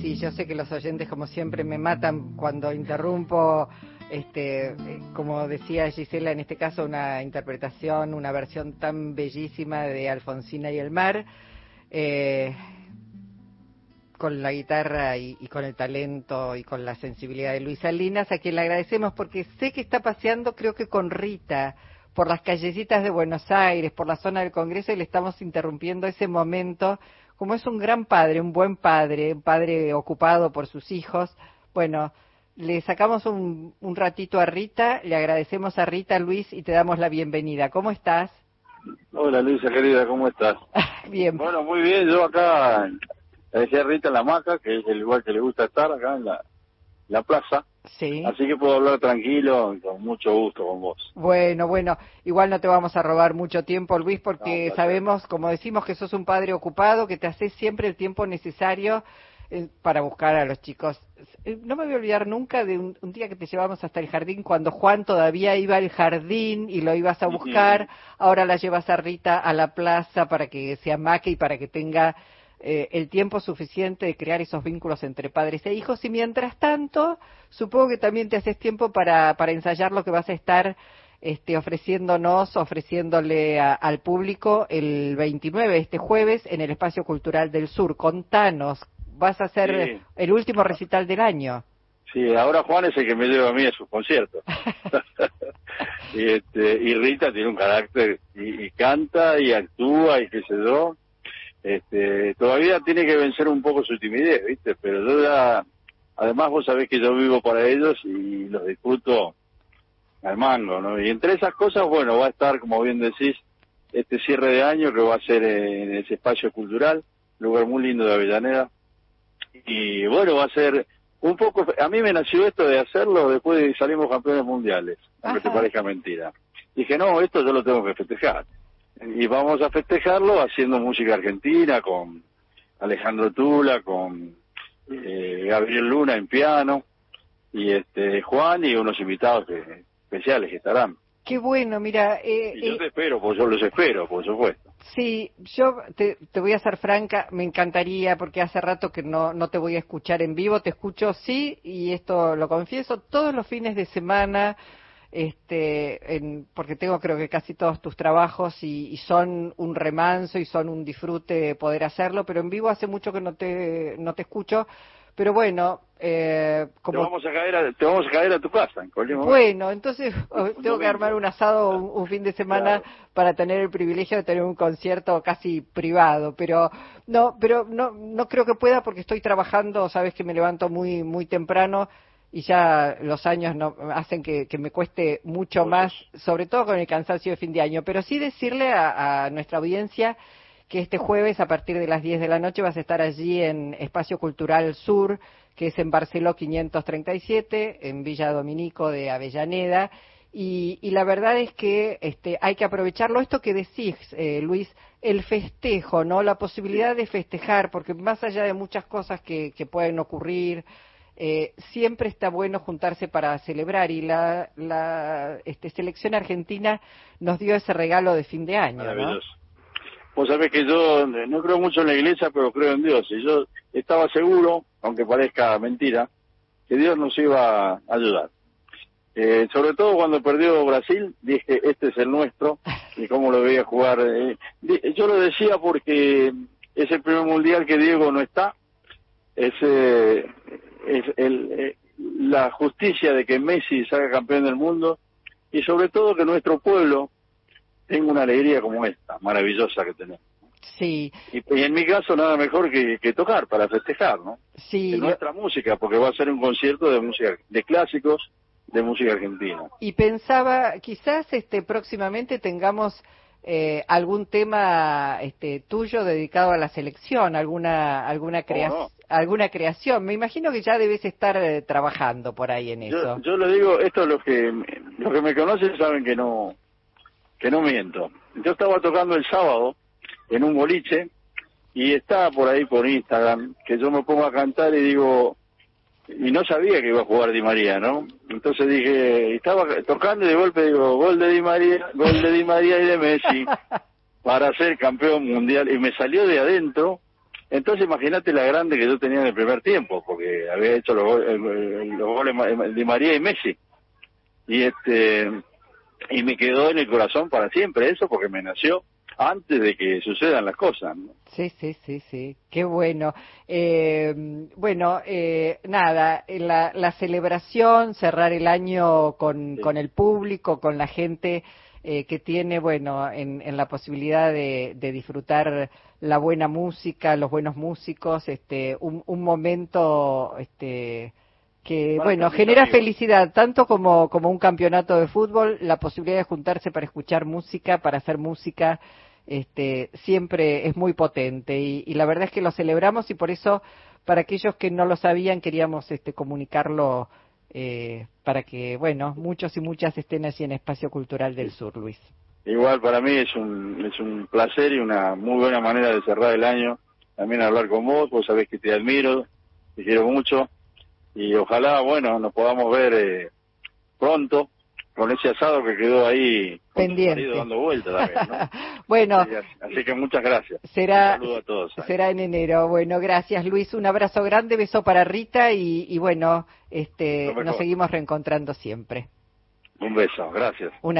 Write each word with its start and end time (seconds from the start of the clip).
Sí, 0.00 0.14
yo 0.16 0.30
sé 0.30 0.46
que 0.46 0.54
los 0.54 0.70
oyentes, 0.70 1.08
como 1.08 1.26
siempre, 1.26 1.64
me 1.64 1.76
matan 1.76 2.36
cuando 2.36 2.72
interrumpo. 2.72 3.68
Este, 4.10 4.68
eh, 4.68 5.02
como 5.12 5.48
decía 5.48 5.90
Gisela, 5.90 6.30
en 6.30 6.40
este 6.40 6.56
caso 6.56 6.84
una 6.84 7.20
interpretación, 7.22 8.14
una 8.14 8.30
versión 8.30 8.74
tan 8.74 9.16
bellísima 9.16 9.82
de 9.82 10.08
Alfonsina 10.08 10.70
y 10.70 10.78
el 10.78 10.90
mar, 10.92 11.24
eh, 11.90 12.54
con 14.18 14.40
la 14.40 14.52
guitarra 14.52 15.16
y, 15.16 15.36
y, 15.40 15.48
con 15.48 15.64
el 15.64 15.74
talento 15.74 16.54
y 16.54 16.62
con 16.62 16.84
la 16.84 16.94
sensibilidad 16.94 17.52
de 17.52 17.60
Luis 17.60 17.80
Salinas, 17.80 18.30
a 18.30 18.38
quien 18.38 18.54
le 18.54 18.60
agradecemos 18.60 19.14
porque 19.14 19.44
sé 19.58 19.72
que 19.72 19.80
está 19.80 20.00
paseando, 20.00 20.54
creo 20.54 20.74
que 20.74 20.86
con 20.86 21.10
Rita, 21.10 21.74
por 22.14 22.28
las 22.28 22.42
callecitas 22.42 23.02
de 23.02 23.10
Buenos 23.10 23.50
Aires, 23.50 23.90
por 23.90 24.06
la 24.06 24.16
zona 24.16 24.40
del 24.40 24.52
Congreso 24.52 24.92
y 24.92 24.96
le 24.96 25.04
estamos 25.04 25.42
interrumpiendo 25.42 26.06
ese 26.06 26.28
momento. 26.28 27.00
Como 27.42 27.54
es 27.54 27.66
un 27.66 27.76
gran 27.76 28.04
padre, 28.04 28.40
un 28.40 28.52
buen 28.52 28.76
padre, 28.76 29.32
un 29.32 29.42
padre 29.42 29.92
ocupado 29.94 30.52
por 30.52 30.68
sus 30.68 30.92
hijos, 30.92 31.36
bueno, 31.74 32.12
le 32.54 32.80
sacamos 32.82 33.26
un, 33.26 33.74
un 33.80 33.96
ratito 33.96 34.38
a 34.38 34.46
Rita, 34.46 35.00
le 35.02 35.16
agradecemos 35.16 35.76
a 35.76 35.84
Rita, 35.84 36.20
Luis, 36.20 36.52
y 36.52 36.62
te 36.62 36.70
damos 36.70 37.00
la 37.00 37.08
bienvenida. 37.08 37.68
¿Cómo 37.70 37.90
estás? 37.90 38.30
Hola 39.12 39.42
Luisa 39.42 39.70
querida, 39.70 40.06
¿cómo 40.06 40.28
estás? 40.28 40.56
bien. 41.10 41.36
Bueno, 41.36 41.64
muy 41.64 41.82
bien, 41.82 42.06
yo 42.08 42.22
acá, 42.22 42.88
le 43.52 43.58
decía 43.58 43.80
a 43.80 43.84
Rita 43.86 44.06
en 44.06 44.14
la 44.14 44.22
maca, 44.22 44.58
que 44.58 44.78
es 44.78 44.86
el 44.86 45.00
lugar 45.00 45.24
que 45.24 45.32
le 45.32 45.40
gusta 45.40 45.64
estar 45.64 45.90
acá 45.90 46.14
en 46.14 46.26
la, 46.26 46.44
la 47.12 47.22
plaza. 47.22 47.64
Sí. 47.98 48.24
Así 48.24 48.46
que 48.46 48.56
puedo 48.56 48.76
hablar 48.76 48.98
tranquilo, 48.98 49.76
con 49.82 50.02
mucho 50.02 50.34
gusto 50.34 50.66
con 50.66 50.80
vos. 50.80 51.12
Bueno, 51.14 51.68
bueno, 51.68 51.98
igual 52.24 52.48
no 52.50 52.60
te 52.60 52.68
vamos 52.68 52.96
a 52.96 53.02
robar 53.02 53.34
mucho 53.34 53.64
tiempo, 53.64 53.98
Luis, 53.98 54.20
porque 54.20 54.68
No, 54.70 54.76
sabemos, 54.76 55.26
como 55.26 55.48
decimos, 55.48 55.84
que 55.84 55.94
sos 55.94 56.12
un 56.12 56.24
padre 56.24 56.52
ocupado, 56.52 57.06
que 57.06 57.18
te 57.18 57.26
haces 57.26 57.52
siempre 57.54 57.88
el 57.88 57.96
tiempo 57.96 58.26
necesario 58.26 59.04
eh, 59.50 59.68
para 59.82 60.00
buscar 60.00 60.36
a 60.36 60.44
los 60.46 60.60
chicos. 60.62 60.98
Eh, 61.44 61.58
No 61.62 61.76
me 61.76 61.84
voy 61.84 61.92
a 61.92 61.96
olvidar 61.96 62.26
nunca 62.26 62.64
de 62.64 62.78
un, 62.78 62.96
un 63.02 63.12
día 63.12 63.28
que 63.28 63.36
te 63.36 63.46
llevamos 63.46 63.84
hasta 63.84 64.00
el 64.00 64.08
jardín 64.08 64.42
cuando 64.42 64.70
Juan 64.70 65.04
todavía 65.04 65.56
iba 65.56 65.76
al 65.76 65.90
jardín 65.90 66.70
y 66.70 66.80
lo 66.80 66.94
ibas 66.94 67.22
a 67.22 67.26
buscar. 67.26 67.88
Ahora 68.16 68.46
la 68.46 68.56
llevas 68.56 68.88
a 68.88 68.96
Rita 68.96 69.38
a 69.38 69.52
la 69.52 69.74
plaza 69.74 70.28
para 70.28 70.46
que 70.46 70.76
se 70.76 70.92
amaque 70.92 71.30
y 71.30 71.36
para 71.36 71.58
que 71.58 71.68
tenga 71.68 72.16
eh, 72.64 72.88
el 72.92 73.08
tiempo 73.08 73.40
suficiente 73.40 74.06
de 74.06 74.16
crear 74.16 74.40
esos 74.40 74.62
vínculos 74.62 75.02
entre 75.02 75.28
padres 75.30 75.66
e 75.66 75.74
hijos. 75.74 76.04
Y 76.04 76.10
mientras 76.10 76.56
tanto, 76.58 77.18
supongo 77.50 77.88
que 77.88 77.98
también 77.98 78.28
te 78.28 78.36
haces 78.36 78.58
tiempo 78.58 78.92
para, 78.92 79.34
para 79.36 79.52
ensayar 79.52 79.90
lo 79.92 80.04
que 80.04 80.12
vas 80.12 80.28
a 80.28 80.32
estar 80.32 80.76
este, 81.20 81.56
ofreciéndonos, 81.56 82.56
ofreciéndole 82.56 83.60
a- 83.60 83.74
al 83.74 83.98
público 84.00 84.66
el 84.70 85.14
29, 85.16 85.76
este 85.76 85.98
jueves, 85.98 86.42
en 86.46 86.60
el 86.60 86.70
Espacio 86.70 87.04
Cultural 87.04 87.50
del 87.50 87.68
Sur. 87.68 87.96
Contanos, 87.96 88.80
vas 89.18 89.40
a 89.40 89.44
hacer 89.44 89.84
Sí. 89.84 90.00
el 90.16 90.32
último 90.32 90.62
recital 90.64 91.06
del 91.06 91.20
año. 91.20 91.64
Sí, 92.12 92.34
ahora 92.34 92.62
Juan 92.64 92.84
es 92.84 92.96
el 92.96 93.06
que 93.06 93.14
me 93.16 93.26
lleva 93.26 93.50
a 93.50 93.52
mí 93.52 93.64
a 93.66 93.70
sus 93.72 93.88
conciertos. 93.88 94.42
y, 96.14 96.24
este, 96.32 96.74
y 96.74 96.94
Rita 96.94 97.32
tiene 97.32 97.48
un 97.48 97.56
carácter, 97.56 98.20
y, 98.34 98.64
y 98.66 98.70
canta, 98.72 99.40
y 99.40 99.52
actúa, 99.52 100.20
y 100.20 100.28
qué 100.28 100.40
sé 100.42 100.54
yo. 100.64 100.96
Este, 101.62 102.34
todavía 102.34 102.80
tiene 102.80 103.06
que 103.06 103.16
vencer 103.16 103.46
un 103.48 103.62
poco 103.62 103.84
su 103.84 103.98
timidez, 103.98 104.44
¿viste? 104.46 104.74
Pero 104.80 105.06
yo 105.06 105.22
ya, 105.22 105.64
además 106.16 106.50
vos 106.50 106.64
sabés 106.64 106.88
que 106.88 107.00
yo 107.00 107.14
vivo 107.14 107.40
para 107.40 107.66
ellos 107.68 107.98
y 108.04 108.48
los 108.48 108.66
disfruto 108.66 109.34
al 110.22 110.36
mango, 110.36 110.80
¿no? 110.80 111.00
Y 111.00 111.08
entre 111.08 111.34
esas 111.34 111.54
cosas, 111.54 111.84
bueno, 111.84 112.18
va 112.18 112.26
a 112.26 112.30
estar, 112.30 112.58
como 112.58 112.80
bien 112.82 112.98
decís, 112.98 113.36
este 113.92 114.18
cierre 114.18 114.54
de 114.54 114.62
año 114.62 114.92
que 114.92 115.02
va 115.02 115.16
a 115.16 115.20
ser 115.20 115.42
en 115.44 115.96
ese 115.96 116.14
espacio 116.14 116.50
cultural, 116.50 117.04
lugar 117.38 117.66
muy 117.66 117.82
lindo 117.82 118.04
de 118.06 118.14
Avellaneda. 118.14 118.70
Y 119.66 120.06
bueno, 120.06 120.36
va 120.36 120.44
a 120.44 120.54
ser 120.54 120.86
un 121.20 121.36
poco, 121.36 121.66
a 121.78 121.88
mí 121.88 122.02
me 122.02 122.12
nació 122.12 122.46
esto 122.46 122.66
de 122.66 122.80
hacerlo 122.80 123.30
después 123.30 123.60
de 123.60 123.68
que 123.68 123.78
salimos 123.78 124.08
campeones 124.08 124.44
mundiales, 124.44 124.98
aunque 125.22 125.40
te 125.40 125.50
parezca 125.50 125.82
mentira. 125.82 126.32
Dije, 126.74 126.96
no, 126.98 127.20
esto 127.20 127.44
yo 127.44 127.52
lo 127.52 127.62
tengo 127.62 127.84
que 127.84 127.94
festejar. 127.94 128.44
Y 129.06 129.26
vamos 129.26 129.60
a 129.62 129.70
festejarlo 129.70 130.40
haciendo 130.40 130.78
música 130.78 131.14
argentina 131.14 131.80
con 131.80 132.22
Alejandro 132.80 133.32
Tula, 133.32 133.82
con 133.82 134.34
eh, 134.90 135.44
Gabriel 135.48 135.86
Luna 135.88 136.14
en 136.16 136.26
piano, 136.26 136.84
y 137.52 137.72
este 137.72 138.22
Juan 138.22 138.64
y 138.64 138.74
unos 138.74 138.98
invitados 139.00 139.46
que- 139.46 139.84
especiales 140.04 140.50
que 140.50 140.56
estarán. 140.56 140.96
Qué 141.24 141.38
bueno, 141.38 141.78
mira, 141.78 142.16
eh, 142.22 142.52
Y 142.56 142.66
yo 142.66 142.74
eh, 142.74 142.78
te 142.78 142.86
espero, 142.88 143.20
pues 143.20 143.38
yo 143.38 143.46
los 143.46 143.62
espero, 143.62 144.08
por 144.08 144.24
supuesto. 144.24 144.70
Sí, 144.94 145.30
yo 145.38 145.76
te, 145.94 146.18
te 146.32 146.40
voy 146.40 146.52
a 146.52 146.58
ser 146.58 146.76
franca, 146.76 147.28
me 147.30 147.44
encantaría 147.44 148.16
porque 148.16 148.40
hace 148.42 148.60
rato 148.60 148.90
que 148.90 149.02
no, 149.04 149.32
no 149.32 149.48
te 149.48 149.56
voy 149.58 149.76
a 149.76 149.78
escuchar 149.78 150.20
en 150.20 150.34
vivo, 150.34 150.60
te 150.60 150.70
escucho 150.70 151.12
sí, 151.12 151.58
y 151.62 151.92
esto 151.92 152.34
lo 152.34 152.48
confieso, 152.48 152.98
todos 152.98 153.32
los 153.32 153.46
fines 153.46 153.76
de 153.76 153.86
semana, 153.86 154.56
este, 155.12 156.16
en, 156.16 156.46
porque 156.54 156.74
tengo 156.74 156.98
creo 156.98 157.18
que 157.18 157.28
casi 157.28 157.52
todos 157.52 157.82
tus 157.82 157.94
trabajos 157.94 158.60
y, 158.62 158.88
y 158.88 158.96
son 158.96 159.52
un 159.58 159.74
remanso 159.74 160.38
y 160.38 160.46
son 160.46 160.70
un 160.70 160.84
disfrute 160.84 161.54
poder 161.54 161.84
hacerlo, 161.84 162.24
pero 162.24 162.40
en 162.40 162.48
vivo 162.48 162.70
hace 162.70 162.86
mucho 162.86 163.12
que 163.12 163.20
no 163.20 163.34
te, 163.34 163.94
no 163.98 164.14
te 164.14 164.22
escucho, 164.22 164.66
pero 165.14 165.34
bueno, 165.34 165.80
eh, 166.00 166.66
Te 166.66 166.80
como 166.80 167.02
vamos 167.02 167.24
a 167.26 167.30
caer 167.30 167.54
a, 167.54 167.72
te 167.74 167.84
vamos 167.84 168.06
a 168.06 168.10
caer 168.10 168.32
a 168.32 168.40
tu 168.40 168.50
casa 168.50 168.82
en 168.82 168.90
bueno, 169.18 169.70
entonces 169.70 170.14
eh, 170.36 170.54
tengo 170.62 170.78
que 170.78 170.86
armar 170.86 171.14
un 171.14 171.26
asado 171.26 171.70
un, 171.70 171.90
un 171.94 172.06
fin 172.06 172.22
de 172.22 172.32
semana 172.32 172.80
Claro. 172.80 172.96
para 173.12 173.34
tener 173.34 173.60
el 173.60 173.70
privilegio 173.70 174.16
de 174.16 174.24
tener 174.24 174.42
un 174.42 174.54
concierto 174.54 175.22
casi 175.22 175.60
privado, 175.60 176.34
pero 176.34 176.70
no, 177.06 177.36
pero 177.38 177.66
no, 177.68 177.90
no 177.90 178.28
creo 178.28 178.46
que 178.46 178.54
pueda 178.54 178.82
porque 178.82 179.00
estoy 179.00 179.20
trabajando, 179.20 179.90
sabes 179.90 180.14
que 180.14 180.24
me 180.24 180.32
levanto 180.32 180.70
muy, 180.70 181.02
muy 181.02 181.26
temprano 181.26 181.90
y 182.32 182.40
ya 182.40 182.96
los 183.02 183.26
años 183.26 183.54
no 183.54 183.76
hacen 183.94 184.22
que, 184.22 184.46
que 184.48 184.56
me 184.56 184.70
cueste 184.70 185.20
mucho 185.22 185.66
más, 185.66 185.92
sobre 186.14 186.46
todo 186.46 186.64
con 186.64 186.78
el 186.78 186.86
cansancio 186.86 187.30
de 187.32 187.36
fin 187.36 187.52
de 187.52 187.60
año. 187.60 187.82
Pero 187.82 188.00
sí 188.00 188.18
decirle 188.18 188.72
a, 188.72 189.26
a 189.26 189.30
nuestra 189.30 189.58
audiencia 189.58 190.16
que 190.66 190.78
este 190.78 190.96
jueves 190.96 191.38
a 191.40 191.46
partir 191.46 191.78
de 191.78 191.86
las 191.86 192.02
10 192.02 192.20
de 192.20 192.28
la 192.28 192.38
noche 192.38 192.62
vas 192.62 192.74
a 192.78 192.80
estar 192.80 193.02
allí 193.02 193.42
en 193.42 193.76
Espacio 193.78 194.18
Cultural 194.18 194.74
Sur, 194.74 195.20
que 195.54 195.66
es 195.66 195.78
en 195.78 195.90
Barceló 195.90 196.34
537, 196.34 197.86
en 197.90 198.02
Villa 198.02 198.32
Dominico 198.32 198.90
de 198.90 199.10
Avellaneda. 199.10 199.90
Y, 200.32 200.78
y 200.80 200.92
la 200.92 201.04
verdad 201.04 201.36
es 201.36 201.52
que 201.52 201.98
este, 202.00 202.38
hay 202.40 202.54
que 202.54 202.64
aprovecharlo. 202.64 203.20
Esto 203.20 203.42
que 203.42 203.52
decís, 203.52 203.94
eh, 204.12 204.40
Luis, 204.40 204.74
el 205.02 205.22
festejo, 205.24 206.04
¿no? 206.04 206.22
La 206.22 206.36
posibilidad 206.36 206.96
de 206.96 207.04
festejar, 207.04 207.70
porque 207.70 207.92
más 207.92 208.24
allá 208.24 208.44
de 208.44 208.54
muchas 208.54 208.86
cosas 208.86 209.20
que, 209.20 209.52
que 209.52 209.66
pueden 209.66 209.98
ocurrir, 209.98 210.64
eh, 211.16 211.52
siempre 211.72 212.08
está 212.08 212.30
bueno 212.30 212.58
juntarse 212.60 213.08
para 213.08 213.38
celebrar. 213.38 213.90
Y 213.90 214.02
la, 214.02 214.50
la 214.56 215.38
este, 215.44 215.70
selección 215.70 216.14
argentina 216.14 216.80
nos 217.20 217.38
dio 217.38 217.54
ese 217.54 217.72
regalo 217.72 218.14
de 218.14 218.24
fin 218.24 218.46
de 218.46 218.56
año, 218.56 218.94
¿no? 218.94 219.18
Vos 220.14 220.28
sabés 220.28 220.50
que 220.50 220.66
yo 220.66 221.06
no 221.06 221.42
creo 221.42 221.58
mucho 221.58 221.80
en 221.80 221.86
la 221.86 221.94
iglesia, 221.94 222.30
pero 222.30 222.52
creo 222.52 222.72
en 222.72 222.82
Dios. 222.82 223.06
Y 223.10 223.24
yo 223.24 223.46
estaba 223.72 224.08
seguro, 224.10 224.64
aunque 224.82 225.06
parezca 225.06 225.58
mentira, 225.58 226.08
que 226.68 226.76
Dios 226.76 226.98
nos 226.98 227.16
iba 227.16 227.72
a 227.72 227.80
ayudar. 227.88 228.28
Eh, 229.14 229.46
sobre 229.52 229.74
todo 229.74 229.94
cuando 229.94 230.22
perdió 230.22 230.64
Brasil, 230.64 231.14
dije, 231.20 231.60
este 231.62 231.88
es 231.88 231.98
el 231.98 232.10
nuestro, 232.10 232.58
y 232.96 233.08
cómo 233.08 233.30
lo 233.30 233.42
veía 233.42 233.64
jugar. 233.64 234.00
eh, 234.00 234.36
yo 234.94 235.06
lo 235.06 235.20
decía 235.20 235.58
porque 235.58 236.32
es 236.74 236.90
el 236.90 237.02
primer 237.02 237.24
mundial 237.24 237.66
que 237.66 237.78
Diego 237.78 238.10
no 238.10 238.20
está, 238.20 238.54
es, 239.36 239.52
eh, 239.62 240.26
es 240.86 241.04
el, 241.16 241.52
eh, 241.52 241.76
la 242.18 242.50
justicia 242.50 243.12
de 243.12 243.24
que 243.24 243.38
Messi 243.38 243.84
salga 243.86 244.10
campeón 244.10 244.44
del 244.44 244.56
mundo, 244.56 244.98
y 245.50 245.62
sobre 245.62 245.88
todo 245.88 246.14
que 246.14 246.24
nuestro 246.24 246.58
pueblo 246.58 247.10
tenga 247.86 248.10
una 248.10 248.22
alegría 248.22 248.60
como 248.60 248.84
esta, 248.86 249.18
maravillosa 249.20 249.84
que 249.84 249.94
tenemos. 249.94 250.20
Sí, 250.78 251.12
Y, 251.32 251.38
y 251.38 251.64
en 251.64 251.74
mi 251.74 251.84
caso 251.84 252.16
nada 252.16 252.36
mejor 252.36 252.70
que, 252.70 252.98
que 252.98 253.12
tocar 253.12 253.46
para 253.48 253.68
festejar, 253.68 254.20
¿no? 254.20 254.38
sí. 254.56 254.92
De 254.92 254.98
nuestra 254.98 255.32
música, 255.32 255.76
porque 255.76 255.98
va 255.98 256.08
a 256.08 256.12
ser 256.12 256.30
un 256.30 256.40
concierto 256.40 256.90
de 256.90 257.00
música, 257.00 257.36
de 257.48 257.62
clásicos 257.64 258.30
de 258.68 258.82
música 258.82 259.12
argentina. 259.12 259.64
Y 259.80 259.92
pensaba, 259.92 260.78
quizás 260.80 261.30
este 261.32 261.62
próximamente 261.62 262.38
tengamos 262.38 263.02
eh, 263.42 263.84
algún 263.88 264.26
tema 264.26 265.18
este 265.22 265.60
tuyo 265.66 266.04
dedicado 266.04 266.52
a 266.52 266.56
la 266.58 266.68
selección, 266.68 267.34
alguna 267.36 268.06
alguna 268.06 268.42
crea- 268.44 268.68
¿Cómo 268.70 268.90
alguna 269.12 269.48
creación. 269.50 270.04
Me 270.04 270.14
imagino 270.14 270.50
que 270.50 270.62
ya 270.62 270.78
debes 270.78 271.04
estar 271.04 271.36
eh, 271.36 271.62
trabajando 271.62 272.34
por 272.34 272.50
ahí 272.50 272.72
en 272.72 272.82
eso. 272.84 273.20
Yo, 273.22 273.36
le 273.36 273.52
digo, 273.52 273.78
esto 273.78 274.06
los 274.06 274.22
que 274.24 274.50
los 274.98 275.12
que 275.12 275.22
me 275.22 275.34
conocen 275.34 275.76
saben 275.78 276.04
que 276.04 276.16
no 276.16 276.54
que 277.38 277.50
no 277.50 277.60
miento. 277.60 278.10
Yo 278.44 278.52
estaba 278.52 278.80
tocando 278.80 279.14
el 279.16 279.24
sábado 279.26 279.76
en 280.30 280.44
un 280.44 280.54
boliche 280.54 281.10
y 281.74 281.92
estaba 281.92 282.30
por 282.30 282.48
ahí 282.48 282.64
por 282.64 282.86
Instagram 282.86 283.54
que 283.66 283.78
yo 283.78 283.90
me 283.90 284.02
pongo 284.02 284.24
a 284.24 284.32
cantar 284.32 284.74
y 284.74 284.80
digo 284.80 285.36
y 286.08 286.32
no 286.32 286.44
sabía 286.44 286.80
que 286.80 286.88
iba 286.88 287.00
a 287.00 287.04
jugar 287.04 287.32
Di 287.32 287.42
María, 287.42 287.78
¿no? 287.78 288.06
Entonces 288.28 288.68
dije, 288.68 289.36
estaba 289.36 289.66
tocando 289.86 290.24
y 290.24 290.28
de 290.28 290.34
golpe 290.34 290.66
digo, 290.66 290.96
gol 290.96 291.18
de 291.18 291.28
Di 291.28 291.42
María, 291.42 291.90
gol 291.94 292.20
de 292.20 292.32
Di 292.32 292.44
María 292.44 292.80
y 292.80 292.86
de 292.86 292.98
Messi 292.98 293.44
para 294.22 294.52
ser 294.54 294.76
campeón 294.78 295.26
mundial 295.26 295.70
y 295.70 295.78
me 295.78 295.92
salió 295.92 296.26
de 296.26 296.38
adentro 296.38 297.00
Entonces 297.50 297.84
imagínate 297.84 298.32
la 298.32 298.44
grande 298.44 298.78
que 298.78 298.86
yo 298.86 298.98
tenía 298.98 299.20
en 299.20 299.26
el 299.26 299.34
primer 299.34 299.60
tiempo, 299.62 300.02
porque 300.04 300.48
había 300.50 300.76
hecho 300.76 300.94
los, 300.94 301.04
goles, 301.04 301.38
los 301.98 302.08
goles 302.08 302.74
de 302.74 302.84
María 302.84 303.14
y 303.14 303.20
Messi. 303.20 303.56
Y 304.48 304.62
este 304.62 305.30
y 306.10 306.22
me 306.24 306.36
quedó 306.36 306.70
en 306.70 306.78
el 306.78 306.88
corazón 306.88 307.28
para 307.28 307.48
siempre 307.50 307.90
eso, 307.90 308.08
porque 308.08 308.28
me 308.28 308.42
nació 308.42 308.82
antes 309.18 309.60
de 309.60 309.76
que 309.76 310.00
sucedan 310.00 310.44
las 310.44 310.56
cosas. 310.56 310.96
¿no? 310.96 311.12
Sí, 311.32 311.48
sí, 311.60 311.74
sí, 311.84 312.00
sí, 312.10 312.36
qué 312.50 312.64
bueno. 312.64 313.14
Eh, 313.48 314.14
bueno, 314.56 315.00
eh, 315.06 315.60
nada, 315.64 316.24
la, 316.28 316.72
la, 316.74 316.92
celebración, 316.92 317.94
cerrar 317.94 318.32
el 318.32 318.46
año 318.46 319.12
con, 319.12 319.56
con 319.56 319.76
el 319.76 319.88
público, 319.88 320.60
con 320.60 320.78
la 320.78 320.86
gente 320.86 321.42
eh, 321.84 322.04
que 322.04 322.18
tiene, 322.18 322.58
bueno, 322.58 323.10
en, 323.10 323.42
en 323.42 323.56
la 323.56 323.66
posibilidad 323.66 324.32
de, 324.32 324.74
de, 324.76 324.92
disfrutar 324.92 325.70
la 326.00 326.18
buena 326.18 326.46
música, 326.46 327.16
los 327.16 327.30
buenos 327.30 327.56
músicos, 327.56 328.28
este, 328.28 328.76
un, 328.78 329.02
un 329.06 329.22
momento, 329.22 330.36
este, 330.38 331.12
que 331.62 331.98
bueno, 332.02 332.30
genera 332.30 332.66
felicidad 332.66 333.32
tanto 333.32 333.66
como, 333.66 334.08
como 334.08 334.30
un 334.30 334.38
campeonato 334.38 334.98
de 334.98 335.06
fútbol, 335.06 335.58
la 335.60 335.76
posibilidad 335.76 336.18
de 336.18 336.24
juntarse 336.24 336.72
para 336.72 336.86
escuchar 336.86 337.24
música, 337.24 337.78
para 337.78 337.98
hacer 337.98 338.18
música, 338.18 338.80
este, 339.26 339.90
siempre 339.94 340.66
es 340.66 340.76
muy 340.76 340.92
potente. 340.92 341.60
Y, 341.60 341.84
y, 341.86 341.94
la 341.94 342.04
verdad 342.04 342.24
es 342.24 342.30
que 342.32 342.42
lo 342.42 342.50
celebramos 342.50 343.10
y 343.10 343.14
por 343.14 343.30
eso 343.30 343.62
para 344.04 344.22
aquellos 344.22 344.56
que 344.56 344.70
no 344.70 344.84
lo 344.84 344.96
sabían 344.96 345.40
queríamos 345.40 345.90
este, 345.92 346.12
comunicarlo 346.12 347.08
eh, 347.54 348.06
para 348.24 348.42
que, 348.42 348.76
bueno, 348.76 349.14
muchos 349.16 349.56
y 349.56 349.60
muchas 349.60 349.96
estén 349.96 350.24
así 350.24 350.42
en 350.42 350.52
Espacio 350.52 350.90
Cultural 350.90 351.34
del 351.36 351.50
Sur, 351.50 351.76
Luis. 351.76 352.00
Igual 352.44 352.80
para 352.80 353.00
mí 353.00 353.12
es 353.12 353.36
un, 353.36 353.84
es 353.84 354.00
un 354.00 354.26
placer 354.26 354.72
y 354.72 354.78
una 354.78 355.14
muy 355.14 355.38
buena 355.38 355.60
manera 355.60 355.94
de 355.94 356.02
cerrar 356.02 356.34
el 356.34 356.42
año, 356.42 356.78
también 357.14 357.42
hablar 357.42 357.68
con 357.68 357.86
vos, 357.86 358.10
vos 358.10 358.26
sabés 358.26 358.48
que 358.48 358.58
te 358.58 358.72
admiro, 358.72 359.26
te 359.76 359.84
quiero 359.84 360.08
mucho 360.08 360.48
y 361.14 361.34
ojalá, 361.34 361.80
bueno, 361.80 362.18
nos 362.18 362.32
podamos 362.32 362.70
ver 362.72 362.94
eh, 362.94 363.30
pronto 363.98 364.48
con 364.94 365.10
ese 365.10 365.30
asado 365.30 365.64
que 365.64 365.76
quedó 365.76 366.06
ahí 366.06 366.60
pendiente. 366.74 367.28
dando 367.28 367.58
vueltas 367.58 367.94
también, 367.94 368.28
¿no? 368.28 368.50
bueno. 368.88 369.26
Así, 369.60 369.84
que 369.84 369.94
muchas 369.94 370.22
gracias. 370.22 370.60
Será 370.64 371.14
un 371.14 371.20
saludo 371.20 371.36
a 371.36 371.42
todos 371.42 371.72
será 371.86 372.10
en 372.10 372.20
enero. 372.20 372.68
Bueno 372.68 373.00
gracias 373.00 373.44
Luis. 373.44 373.72
Un 373.74 373.86
abrazo 373.86 374.22
grande 374.22 374.56
beso 374.56 374.82
para 374.82 375.04
Rita 375.04 375.52
y, 375.52 375.86
y 375.88 375.98
bueno 375.98 376.46
este 376.70 377.32
nos 377.34 377.56
seguimos 377.56 377.90
reencontrando 377.90 378.52
siempre. 378.54 379.08
Un 379.80 379.94
beso 379.94 380.30
gracias. 380.30 380.72
Una 380.82 380.90